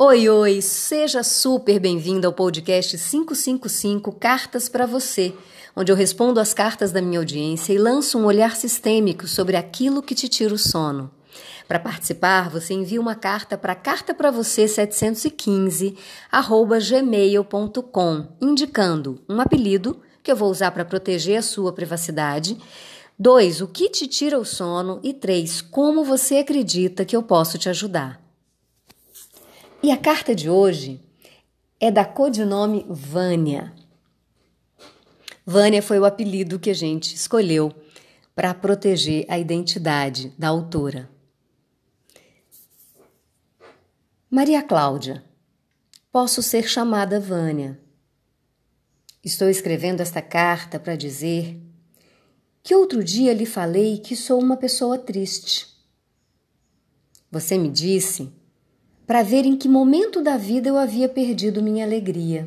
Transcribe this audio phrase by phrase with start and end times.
[0.00, 5.34] Oi, oi, seja super bem-vindo ao podcast 555 Cartas para Você,
[5.74, 10.00] onde eu respondo as cartas da minha audiência e lanço um olhar sistêmico sobre aquilo
[10.00, 11.10] que te tira o sono.
[11.66, 15.96] Para participar, você envia uma carta para carta para você 715
[16.90, 22.56] gmail.com, indicando um apelido que eu vou usar para proteger a sua privacidade.
[23.18, 27.58] Dois, o que te tira o sono e três, como você acredita que eu posso
[27.58, 28.27] te ajudar.
[29.80, 31.00] E a carta de hoje
[31.78, 33.72] é da codinome Vânia.
[35.46, 37.72] Vânia foi o apelido que a gente escolheu
[38.34, 41.08] para proteger a identidade da autora.
[44.28, 45.24] Maria Cláudia,
[46.10, 47.80] posso ser chamada Vânia.
[49.24, 51.56] Estou escrevendo esta carta para dizer
[52.64, 55.68] que outro dia lhe falei que sou uma pessoa triste.
[57.30, 58.32] Você me disse
[59.08, 62.46] para ver em que momento da vida eu havia perdido minha alegria.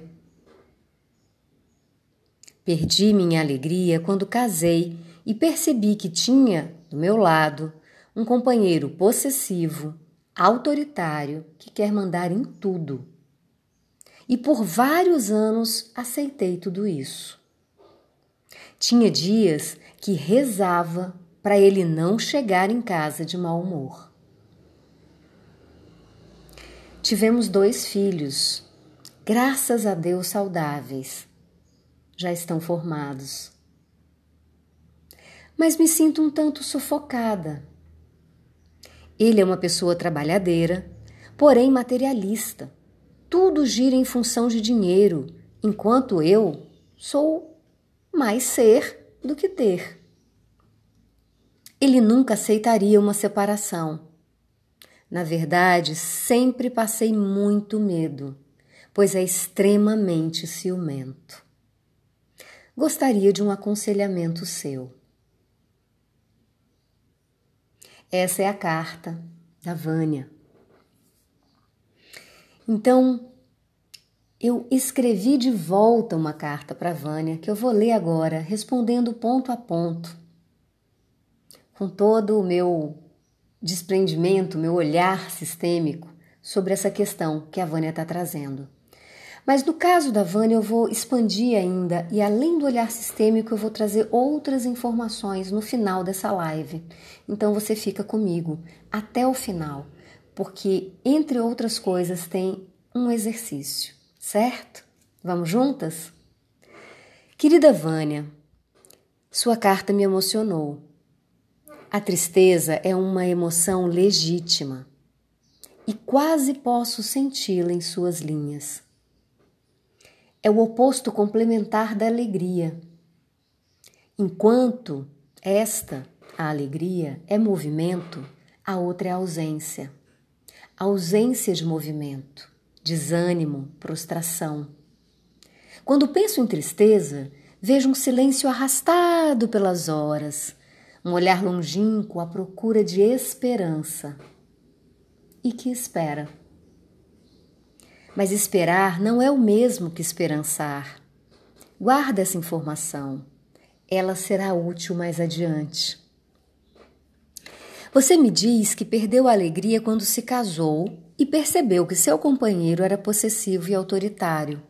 [2.63, 4.95] Perdi minha alegria quando casei
[5.25, 7.73] e percebi que tinha, do meu lado,
[8.15, 9.95] um companheiro possessivo,
[10.35, 13.07] autoritário, que quer mandar em tudo.
[14.29, 17.41] E por vários anos aceitei tudo isso.
[18.77, 24.10] Tinha dias que rezava para ele não chegar em casa de mau humor.
[27.01, 28.63] Tivemos dois filhos,
[29.25, 31.27] graças a Deus saudáveis.
[32.15, 33.51] Já estão formados.
[35.57, 37.63] Mas me sinto um tanto sufocada.
[39.17, 40.91] Ele é uma pessoa trabalhadeira,
[41.35, 42.71] porém materialista.
[43.27, 45.25] Tudo gira em função de dinheiro,
[45.63, 47.59] enquanto eu sou
[48.13, 49.99] mais ser do que ter.
[51.79, 54.10] Ele nunca aceitaria uma separação
[55.11, 58.37] na verdade, sempre passei muito medo,
[58.93, 61.45] pois é extremamente ciumento.
[62.77, 64.95] Gostaria de um aconselhamento seu.
[68.09, 69.21] Essa é a carta
[69.61, 70.29] da Vânia.
[72.65, 73.33] Então,
[74.39, 79.51] eu escrevi de volta uma carta para Vânia que eu vou ler agora, respondendo ponto
[79.51, 80.17] a ponto,
[81.73, 83.10] com todo o meu
[83.61, 86.09] desprendimento, meu olhar sistêmico
[86.41, 88.67] sobre essa questão que a Vânia está trazendo.
[89.45, 93.57] Mas no caso da Vânia, eu vou expandir ainda e além do olhar sistêmico, eu
[93.57, 96.83] vou trazer outras informações no final dessa live.
[97.27, 98.59] Então você fica comigo
[98.91, 99.87] até o final,
[100.35, 104.83] porque entre outras coisas tem um exercício, certo?
[105.23, 106.11] Vamos juntas?
[107.37, 108.25] Querida Vânia,
[109.31, 110.90] sua carta me emocionou
[111.91, 114.87] a tristeza é uma emoção legítima
[115.85, 118.81] e quase posso senti-la em suas linhas.
[120.41, 122.79] É o oposto complementar da alegria.
[124.17, 125.05] Enquanto
[125.41, 126.07] esta,
[126.37, 128.25] a alegria, é movimento,
[128.65, 129.91] a outra é ausência.
[130.77, 132.49] ausência de movimento,
[132.81, 134.69] desânimo, prostração.
[135.83, 137.29] Quando penso em tristeza,
[137.61, 140.55] vejo um silêncio arrastado pelas horas
[141.03, 144.15] um olhar longínquo à procura de esperança.
[145.43, 146.29] E que espera?
[148.15, 151.01] Mas esperar não é o mesmo que esperançar.
[151.79, 153.25] Guarda essa informação,
[153.89, 155.99] ela será útil mais adiante.
[157.91, 162.83] Você me diz que perdeu a alegria quando se casou e percebeu que seu companheiro
[162.83, 164.61] era possessivo e autoritário.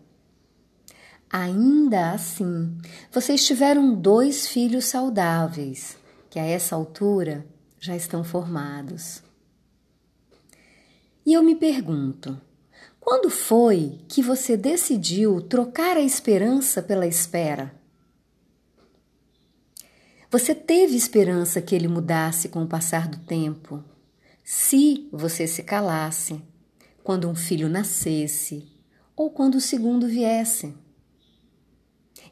[1.30, 2.78] Ainda assim,
[3.12, 6.01] vocês tiveram dois filhos saudáveis
[6.32, 7.46] que a essa altura
[7.78, 9.22] já estão formados.
[11.26, 12.40] E eu me pergunto:
[13.02, 17.76] quando foi que você decidiu trocar a esperança pela espera?
[20.32, 23.84] Você teve esperança que ele mudasse com o passar do tempo,
[24.42, 26.42] se você se calasse,
[27.04, 28.72] quando um filho nascesse
[29.18, 30.74] ou quando o segundo viesse.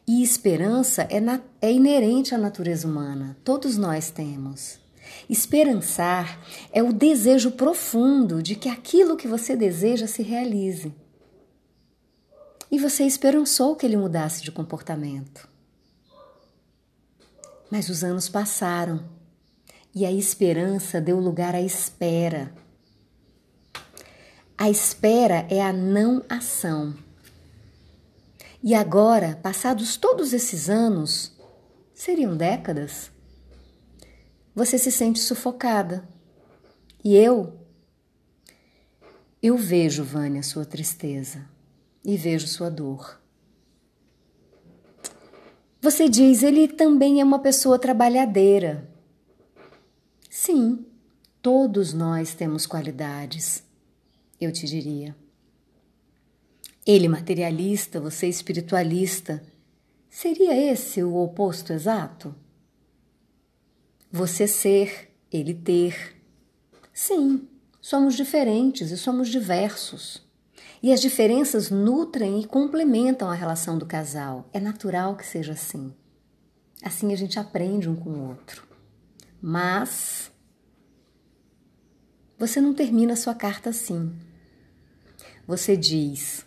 [0.07, 4.79] E esperança é, na, é inerente à natureza humana, todos nós temos.
[5.29, 6.39] Esperançar
[6.71, 10.93] é o desejo profundo de que aquilo que você deseja se realize.
[12.71, 15.47] E você esperançou que ele mudasse de comportamento.
[17.69, 19.03] Mas os anos passaram
[19.93, 22.53] e a esperança deu lugar à espera.
[24.57, 26.95] A espera é a não ação.
[28.61, 31.31] E agora, passados todos esses anos,
[31.94, 33.09] seriam décadas,
[34.53, 36.07] você se sente sufocada.
[37.03, 37.57] E eu?
[39.41, 41.47] Eu vejo, Vânia, sua tristeza
[42.03, 43.21] e vejo sua dor.
[45.81, 48.89] Você diz, ele também é uma pessoa trabalhadeira.
[50.29, 50.85] Sim,
[51.41, 53.63] todos nós temos qualidades,
[54.41, 55.15] eu te diria.
[56.85, 59.43] Ele materialista, você espiritualista.
[60.09, 62.33] Seria esse o oposto exato?
[64.11, 66.15] Você ser, ele ter.
[66.91, 67.47] Sim,
[67.79, 70.27] somos diferentes e somos diversos.
[70.81, 74.49] E as diferenças nutrem e complementam a relação do casal.
[74.53, 75.93] É natural que seja assim.
[76.81, 78.65] Assim a gente aprende um com o outro.
[79.41, 80.31] Mas
[82.37, 84.13] você não termina a sua carta assim.
[85.45, 86.45] Você diz: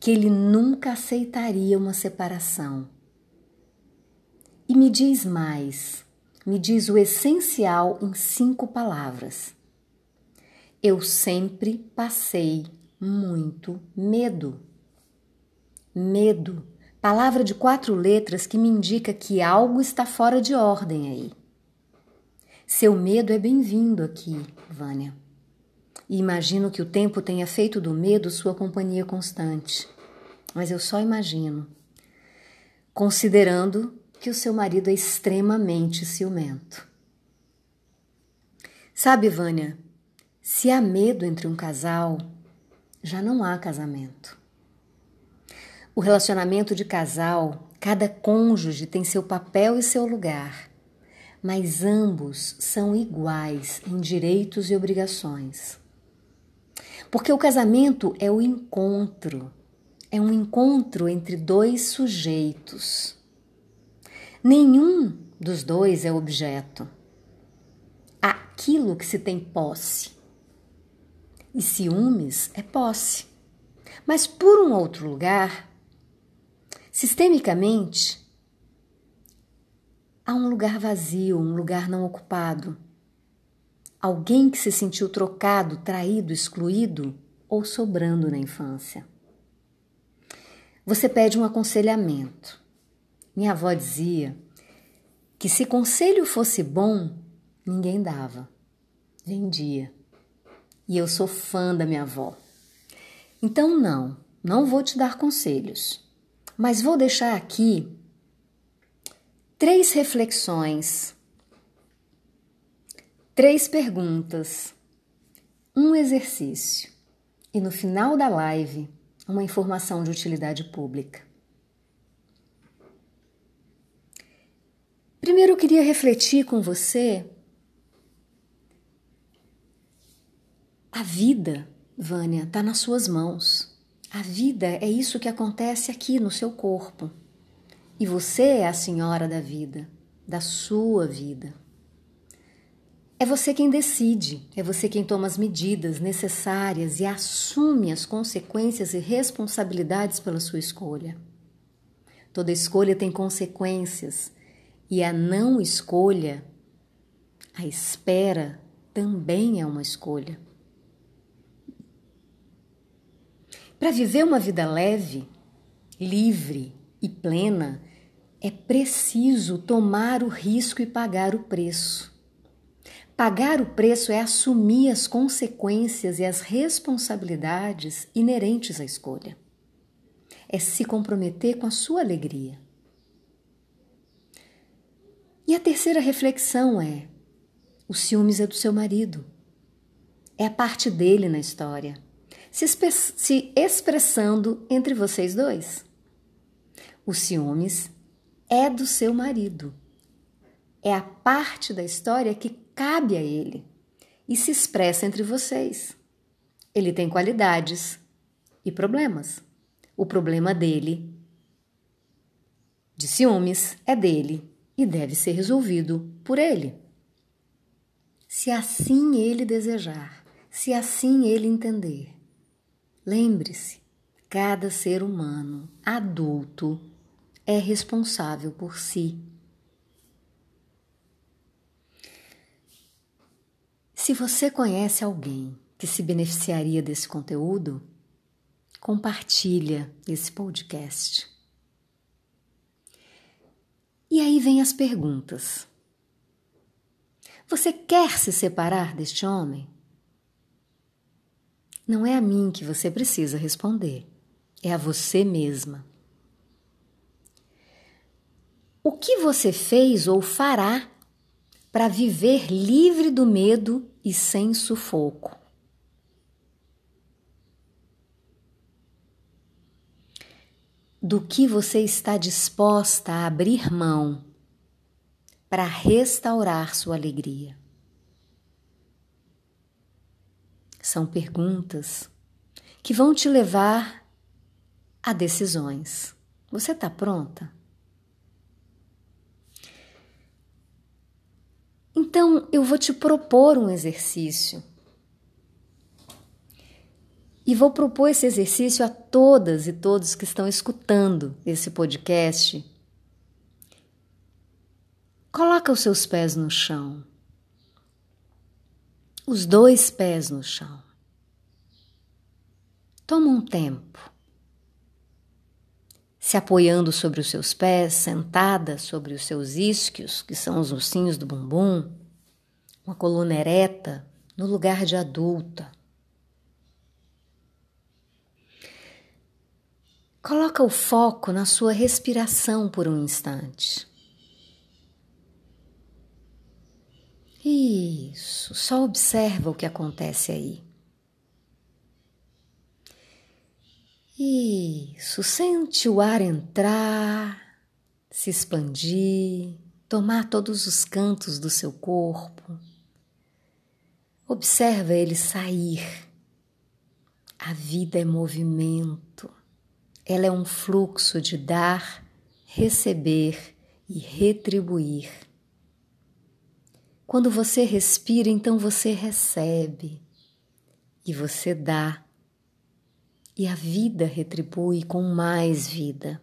[0.00, 2.88] que ele nunca aceitaria uma separação.
[4.68, 6.04] E me diz mais,
[6.46, 9.54] me diz o essencial em cinco palavras.
[10.82, 12.66] Eu sempre passei
[13.00, 14.60] muito medo.
[15.94, 16.64] Medo,
[17.00, 21.32] palavra de quatro letras que me indica que algo está fora de ordem aí.
[22.66, 25.14] Seu medo é bem-vindo aqui, Vânia
[26.08, 29.86] e imagino que o tempo tenha feito do medo sua companhia constante.
[30.54, 31.66] Mas eu só imagino,
[32.94, 36.88] considerando que o seu marido é extremamente ciumento.
[38.94, 39.78] Sabe, Vânia,
[40.40, 42.18] se há medo entre um casal,
[43.02, 44.36] já não há casamento.
[45.94, 50.70] O relacionamento de casal, cada cônjuge tem seu papel e seu lugar,
[51.42, 55.78] mas ambos são iguais em direitos e obrigações.
[57.10, 59.50] Porque o casamento é o encontro,
[60.10, 63.16] é um encontro entre dois sujeitos.
[64.44, 66.88] Nenhum dos dois é objeto.
[68.20, 70.10] Aquilo que se tem posse.
[71.54, 73.24] E ciúmes é posse.
[74.06, 75.68] Mas por um outro lugar,
[76.92, 78.22] sistemicamente,
[80.26, 82.76] há um lugar vazio, um lugar não ocupado
[84.00, 87.18] Alguém que se sentiu trocado, traído, excluído
[87.48, 89.06] ou sobrando na infância.
[90.86, 92.62] Você pede um aconselhamento.
[93.34, 94.36] Minha avó dizia
[95.38, 97.16] que se conselho fosse bom,
[97.64, 98.48] ninguém dava,
[99.24, 99.92] vendia.
[100.88, 102.36] E eu sou fã da minha avó.
[103.42, 106.02] Então, não, não vou te dar conselhos,
[106.56, 107.88] mas vou deixar aqui
[109.58, 111.14] três reflexões
[113.38, 114.74] Três perguntas,
[115.76, 116.90] um exercício
[117.54, 118.90] e no final da live,
[119.28, 121.22] uma informação de utilidade pública.
[125.20, 127.30] Primeiro eu queria refletir com você
[130.90, 133.72] a vida, Vânia, está nas suas mãos.
[134.10, 137.08] A vida é isso que acontece aqui no seu corpo.
[138.00, 139.88] E você é a senhora da vida,
[140.26, 141.54] da sua vida.
[143.20, 148.94] É você quem decide, é você quem toma as medidas necessárias e assume as consequências
[148.94, 151.18] e responsabilidades pela sua escolha.
[152.32, 154.30] Toda escolha tem consequências
[154.88, 156.44] e a não escolha,
[157.52, 158.60] a espera,
[158.94, 160.38] também é uma escolha.
[163.80, 165.28] Para viver uma vida leve,
[166.00, 166.72] livre
[167.02, 167.82] e plena,
[168.40, 172.07] é preciso tomar o risco e pagar o preço.
[173.18, 179.36] Pagar o preço é assumir as consequências e as responsabilidades inerentes à escolha.
[180.48, 182.60] É se comprometer com a sua alegria.
[185.48, 187.08] E a terceira reflexão é:
[187.88, 189.26] o ciúmes é do seu marido.
[190.38, 192.00] É a parte dele na história,
[192.52, 195.84] se, se expressando entre vocês dois.
[197.04, 197.90] O ciúmes
[198.48, 199.74] é do seu marido.
[200.80, 203.64] É a parte da história que cabe a ele
[204.28, 205.96] e se expressa entre vocês.
[206.72, 207.98] Ele tem qualidades
[208.64, 209.42] e problemas.
[209.96, 211.12] O problema dele,
[212.96, 216.72] de ciúmes, é dele e deve ser resolvido por ele.
[218.28, 222.14] Se assim ele desejar, se assim ele entender.
[223.04, 223.80] Lembre-se,
[224.28, 226.80] cada ser humano adulto
[227.44, 229.18] é responsável por si.
[234.08, 237.82] Se você conhece alguém que se beneficiaria desse conteúdo,
[238.80, 241.28] compartilha esse podcast.
[244.10, 245.68] E aí vem as perguntas.
[247.48, 249.68] Você quer se separar deste homem?
[251.86, 254.10] Não é a mim que você precisa responder,
[254.62, 255.84] é a você mesma.
[258.82, 260.90] O que você fez ou fará
[261.70, 265.38] para viver livre do medo e sem sufoco?
[271.00, 274.24] Do que você está disposta a abrir mão
[275.50, 277.54] para restaurar sua alegria?
[280.80, 282.10] São perguntas
[282.82, 284.06] que vão te levar
[285.02, 286.16] a decisões.
[286.50, 287.57] Você está pronta?
[292.18, 294.60] Então, eu vou te propor um exercício.
[297.46, 302.68] E vou propor esse exercício a todas e todos que estão escutando esse podcast.
[305.30, 307.04] Coloca os seus pés no chão.
[309.24, 310.82] Os dois pés no chão.
[313.06, 314.10] Toma um tempo
[316.18, 321.16] se apoiando sobre os seus pés, sentada sobre os seus isquios, que são os ossinhos
[321.16, 321.90] do bumbum,
[322.88, 325.70] uma coluna ereta, no lugar de adulta.
[330.22, 333.86] Coloca o foco na sua respiração por um instante.
[337.44, 340.64] Isso, só observa o que acontece aí.
[344.18, 347.38] Isso, sente o ar entrar,
[348.10, 352.58] se expandir, tomar todos os cantos do seu corpo.
[354.28, 356.06] Observa ele sair.
[357.38, 359.30] A vida é movimento,
[360.04, 362.04] ela é um fluxo de dar,
[362.44, 363.56] receber
[363.88, 365.10] e retribuir.
[367.06, 370.02] Quando você respira, então você recebe
[371.06, 372.04] e você dá
[373.34, 376.20] e a vida retribui com mais vida.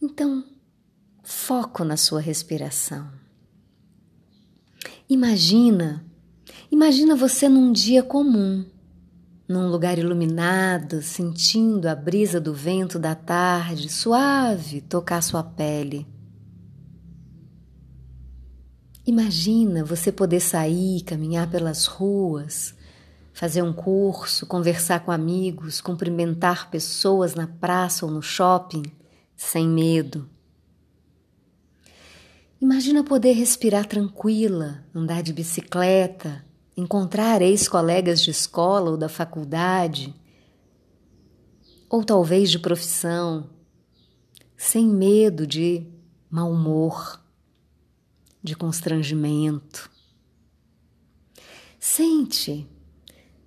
[0.00, 0.48] Então,
[1.22, 3.12] foco na sua respiração.
[5.08, 6.06] Imagina,
[6.70, 8.64] imagina você num dia comum,
[9.48, 16.06] num lugar iluminado, sentindo a brisa do vento da tarde suave tocar sua pele.
[19.04, 22.74] Imagina você poder sair, caminhar pelas ruas,
[23.32, 28.84] fazer um curso, conversar com amigos, cumprimentar pessoas na praça ou no shopping,
[29.36, 30.28] sem medo.
[32.62, 36.44] Imagina poder respirar tranquila, andar de bicicleta,
[36.76, 40.14] encontrar ex-colegas de escola ou da faculdade,
[41.90, 43.50] ou talvez de profissão,
[44.56, 45.84] sem medo de
[46.30, 47.20] mau humor,
[48.40, 49.90] de constrangimento.
[51.80, 52.68] Sente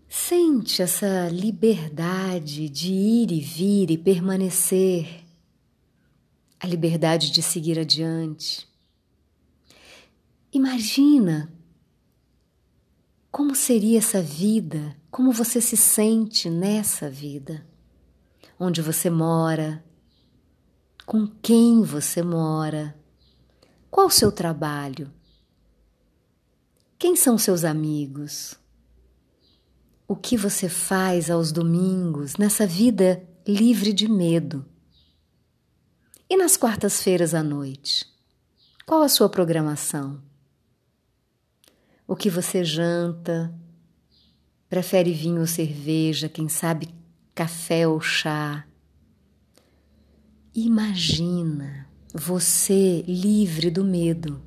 [0.09, 5.23] Sente essa liberdade de ir e vir e permanecer,
[6.59, 8.74] a liberdade de seguir adiante.
[10.55, 11.53] Imagina
[13.29, 17.67] como seria essa vida, como você se sente nessa vida,
[18.57, 19.83] onde você mora,
[21.05, 22.97] com quem você mora,
[23.91, 25.13] qual o seu trabalho,
[26.97, 28.57] quem são seus amigos
[30.07, 34.65] o que você faz aos domingos nessa vida livre de medo?
[36.29, 38.05] E nas quartas-feiras à noite?
[38.85, 40.24] Qual a sua programação?
[42.07, 43.53] O que você janta?
[44.69, 46.29] Prefere vinho ou cerveja?
[46.29, 46.89] Quem sabe
[47.33, 48.65] café ou chá?
[50.53, 54.41] Imagina você livre do medo.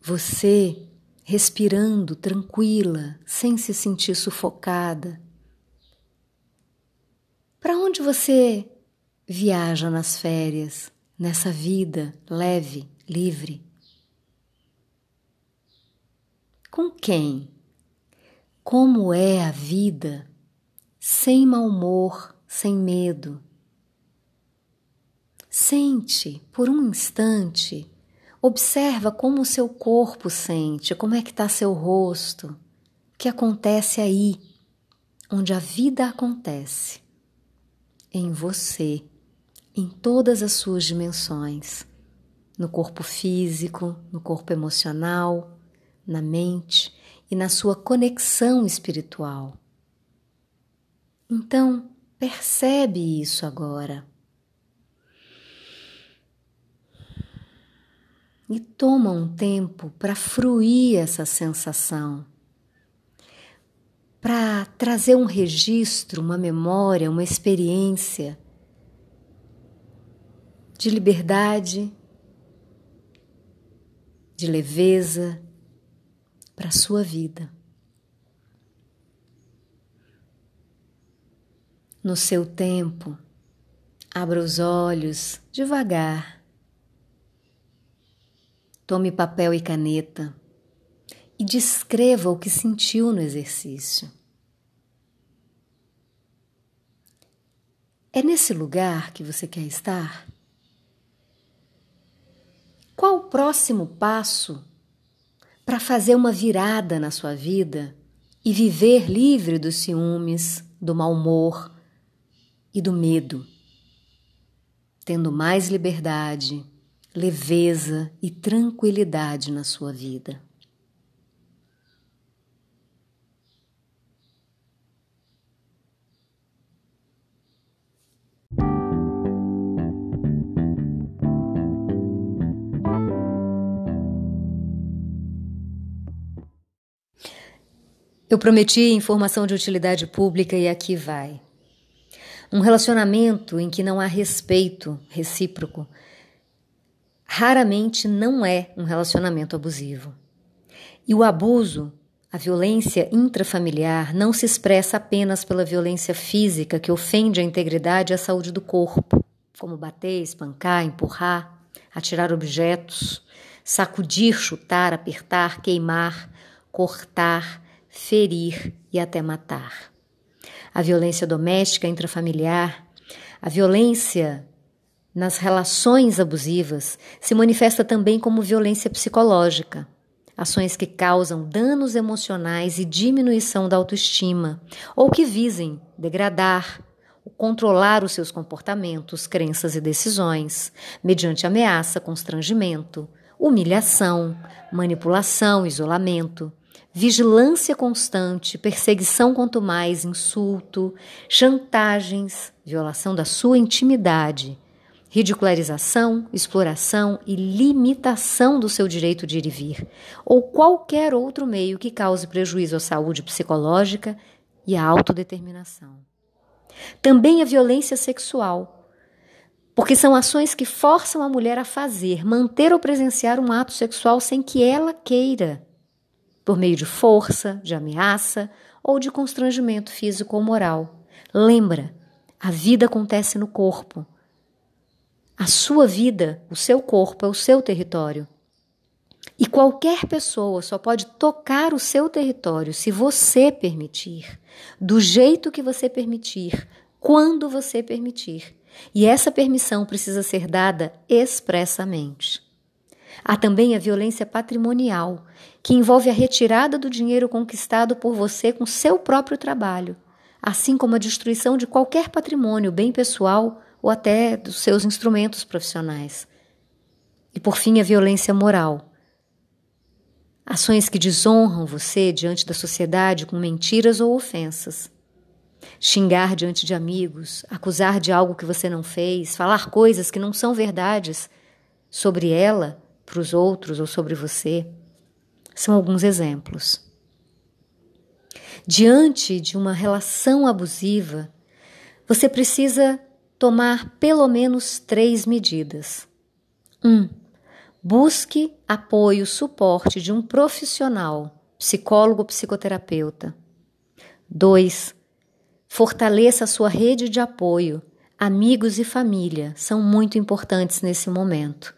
[0.00, 0.88] Você
[1.24, 5.20] respirando tranquila, sem se sentir sufocada.
[7.58, 8.68] Para onde você
[9.26, 13.63] viaja nas férias, nessa vida leve, livre?
[16.74, 17.48] Com quem?
[18.64, 20.28] Como é a vida
[20.98, 23.40] sem mau humor, sem medo?
[25.48, 27.88] Sente por um instante
[28.42, 32.56] Observa como o seu corpo sente, como é que está seu rosto, o
[33.16, 34.40] que acontece aí,
[35.30, 37.00] onde a vida acontece,
[38.12, 39.00] em você,
[39.76, 41.86] em todas as suas dimensões,
[42.58, 45.53] no corpo físico, no corpo emocional,
[46.06, 46.94] na mente
[47.30, 49.56] e na sua conexão espiritual.
[51.30, 54.06] Então, percebe isso agora.
[58.48, 62.24] e toma um tempo para fruir essa sensação.
[64.20, 68.38] para trazer um registro, uma memória, uma experiência
[70.78, 71.92] de liberdade,
[74.34, 75.43] de leveza
[76.54, 77.52] para a sua vida.
[82.02, 83.18] No seu tempo,
[84.14, 86.42] abra os olhos devagar.
[88.86, 90.34] Tome papel e caneta
[91.38, 94.10] e descreva o que sentiu no exercício.
[98.12, 100.28] É nesse lugar que você quer estar?
[102.94, 104.64] Qual o próximo passo
[105.64, 107.96] para fazer uma virada na sua vida
[108.44, 111.72] e viver livre dos ciúmes, do mau humor
[112.72, 113.46] e do medo,
[115.04, 116.64] tendo mais liberdade,
[117.14, 120.40] leveza e tranquilidade na sua vida?
[138.34, 141.40] Eu prometi informação de utilidade pública e aqui vai.
[142.52, 145.86] Um relacionamento em que não há respeito recíproco
[147.24, 150.12] raramente não é um relacionamento abusivo.
[151.06, 151.92] E o abuso,
[152.32, 158.14] a violência intrafamiliar, não se expressa apenas pela violência física que ofende a integridade e
[158.14, 159.24] a saúde do corpo,
[159.60, 161.56] como bater, espancar, empurrar,
[161.94, 163.22] atirar objetos,
[163.62, 166.28] sacudir, chutar, apertar, queimar,
[166.72, 167.62] cortar,
[167.94, 169.92] ferir e até matar.
[170.74, 172.84] A violência doméstica intrafamiliar,
[173.40, 174.44] a violência
[175.14, 179.86] nas relações abusivas se manifesta também como violência psicológica,
[180.36, 184.60] ações que causam danos emocionais e diminuição da autoestima,
[184.96, 186.82] ou que visem degradar,
[187.36, 194.36] controlar os seus comportamentos, crenças e decisões, mediante ameaça, constrangimento, humilhação,
[194.72, 196.52] manipulação, isolamento,
[196.96, 200.94] vigilância constante, perseguição quanto mais, insulto,
[201.28, 204.56] chantagens, violação da sua intimidade,
[205.10, 209.88] ridicularização, exploração e limitação do seu direito de ir e vir,
[210.24, 214.16] ou qualquer outro meio que cause prejuízo à saúde psicológica
[214.64, 215.96] e à autodeterminação.
[217.02, 218.88] Também a violência sexual,
[219.74, 224.20] porque são ações que forçam a mulher a fazer, manter ou presenciar um ato sexual
[224.20, 225.60] sem que ela queira
[226.44, 228.50] por meio de força, de ameaça
[228.82, 231.06] ou de constrangimento físico ou moral.
[231.32, 231.94] Lembra,
[232.38, 234.06] a vida acontece no corpo.
[235.36, 238.28] A sua vida, o seu corpo é o seu território.
[239.38, 244.38] E qualquer pessoa só pode tocar o seu território se você permitir,
[244.80, 246.68] do jeito que você permitir,
[247.00, 248.54] quando você permitir.
[248.94, 252.42] E essa permissão precisa ser dada expressamente.
[253.24, 255.24] Há também a violência patrimonial,
[255.64, 259.96] que envolve a retirada do dinheiro conquistado por você com seu próprio trabalho,
[260.42, 266.28] assim como a destruição de qualquer patrimônio, bem pessoal ou até dos seus instrumentos profissionais.
[267.34, 268.92] E por fim, a violência moral.
[270.44, 274.92] Ações que desonram você diante da sociedade com mentiras ou ofensas.
[275.80, 280.30] Xingar diante de amigos, acusar de algo que você não fez, falar coisas que não
[280.30, 281.30] são verdades
[281.88, 284.66] sobre ela para os outros ou sobre você,
[285.54, 286.80] são alguns exemplos.
[288.66, 291.32] Diante de uma relação abusiva,
[292.06, 292.98] você precisa
[293.38, 296.08] tomar pelo menos três medidas.
[296.82, 296.88] 1.
[296.88, 297.08] Um,
[297.82, 303.34] busque apoio, suporte de um profissional, psicólogo ou psicoterapeuta.
[304.28, 304.94] 2.
[305.68, 307.82] Fortaleça a sua rede de apoio.
[308.18, 311.74] Amigos e família são muito importantes nesse momento.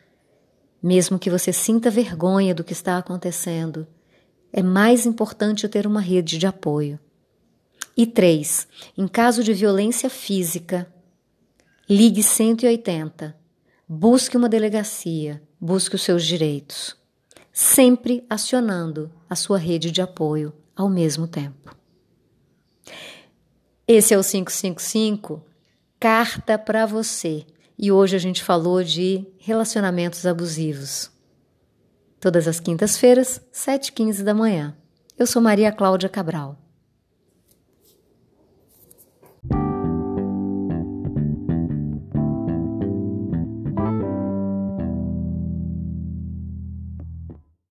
[0.86, 3.88] Mesmo que você sinta vergonha do que está acontecendo,
[4.52, 6.96] é mais importante ter uma rede de apoio.
[7.96, 10.86] E três, em caso de violência física,
[11.90, 13.36] ligue 180,
[13.88, 16.96] busque uma delegacia, busque os seus direitos,
[17.52, 21.74] sempre acionando a sua rede de apoio ao mesmo tempo.
[23.88, 25.42] Esse é o 555,
[25.98, 27.44] carta para você
[27.78, 31.10] e hoje a gente falou de relacionamentos abusivos.
[32.18, 34.76] Todas as quintas-feiras, 7h15 da manhã.
[35.18, 36.65] Eu sou Maria Cláudia Cabral.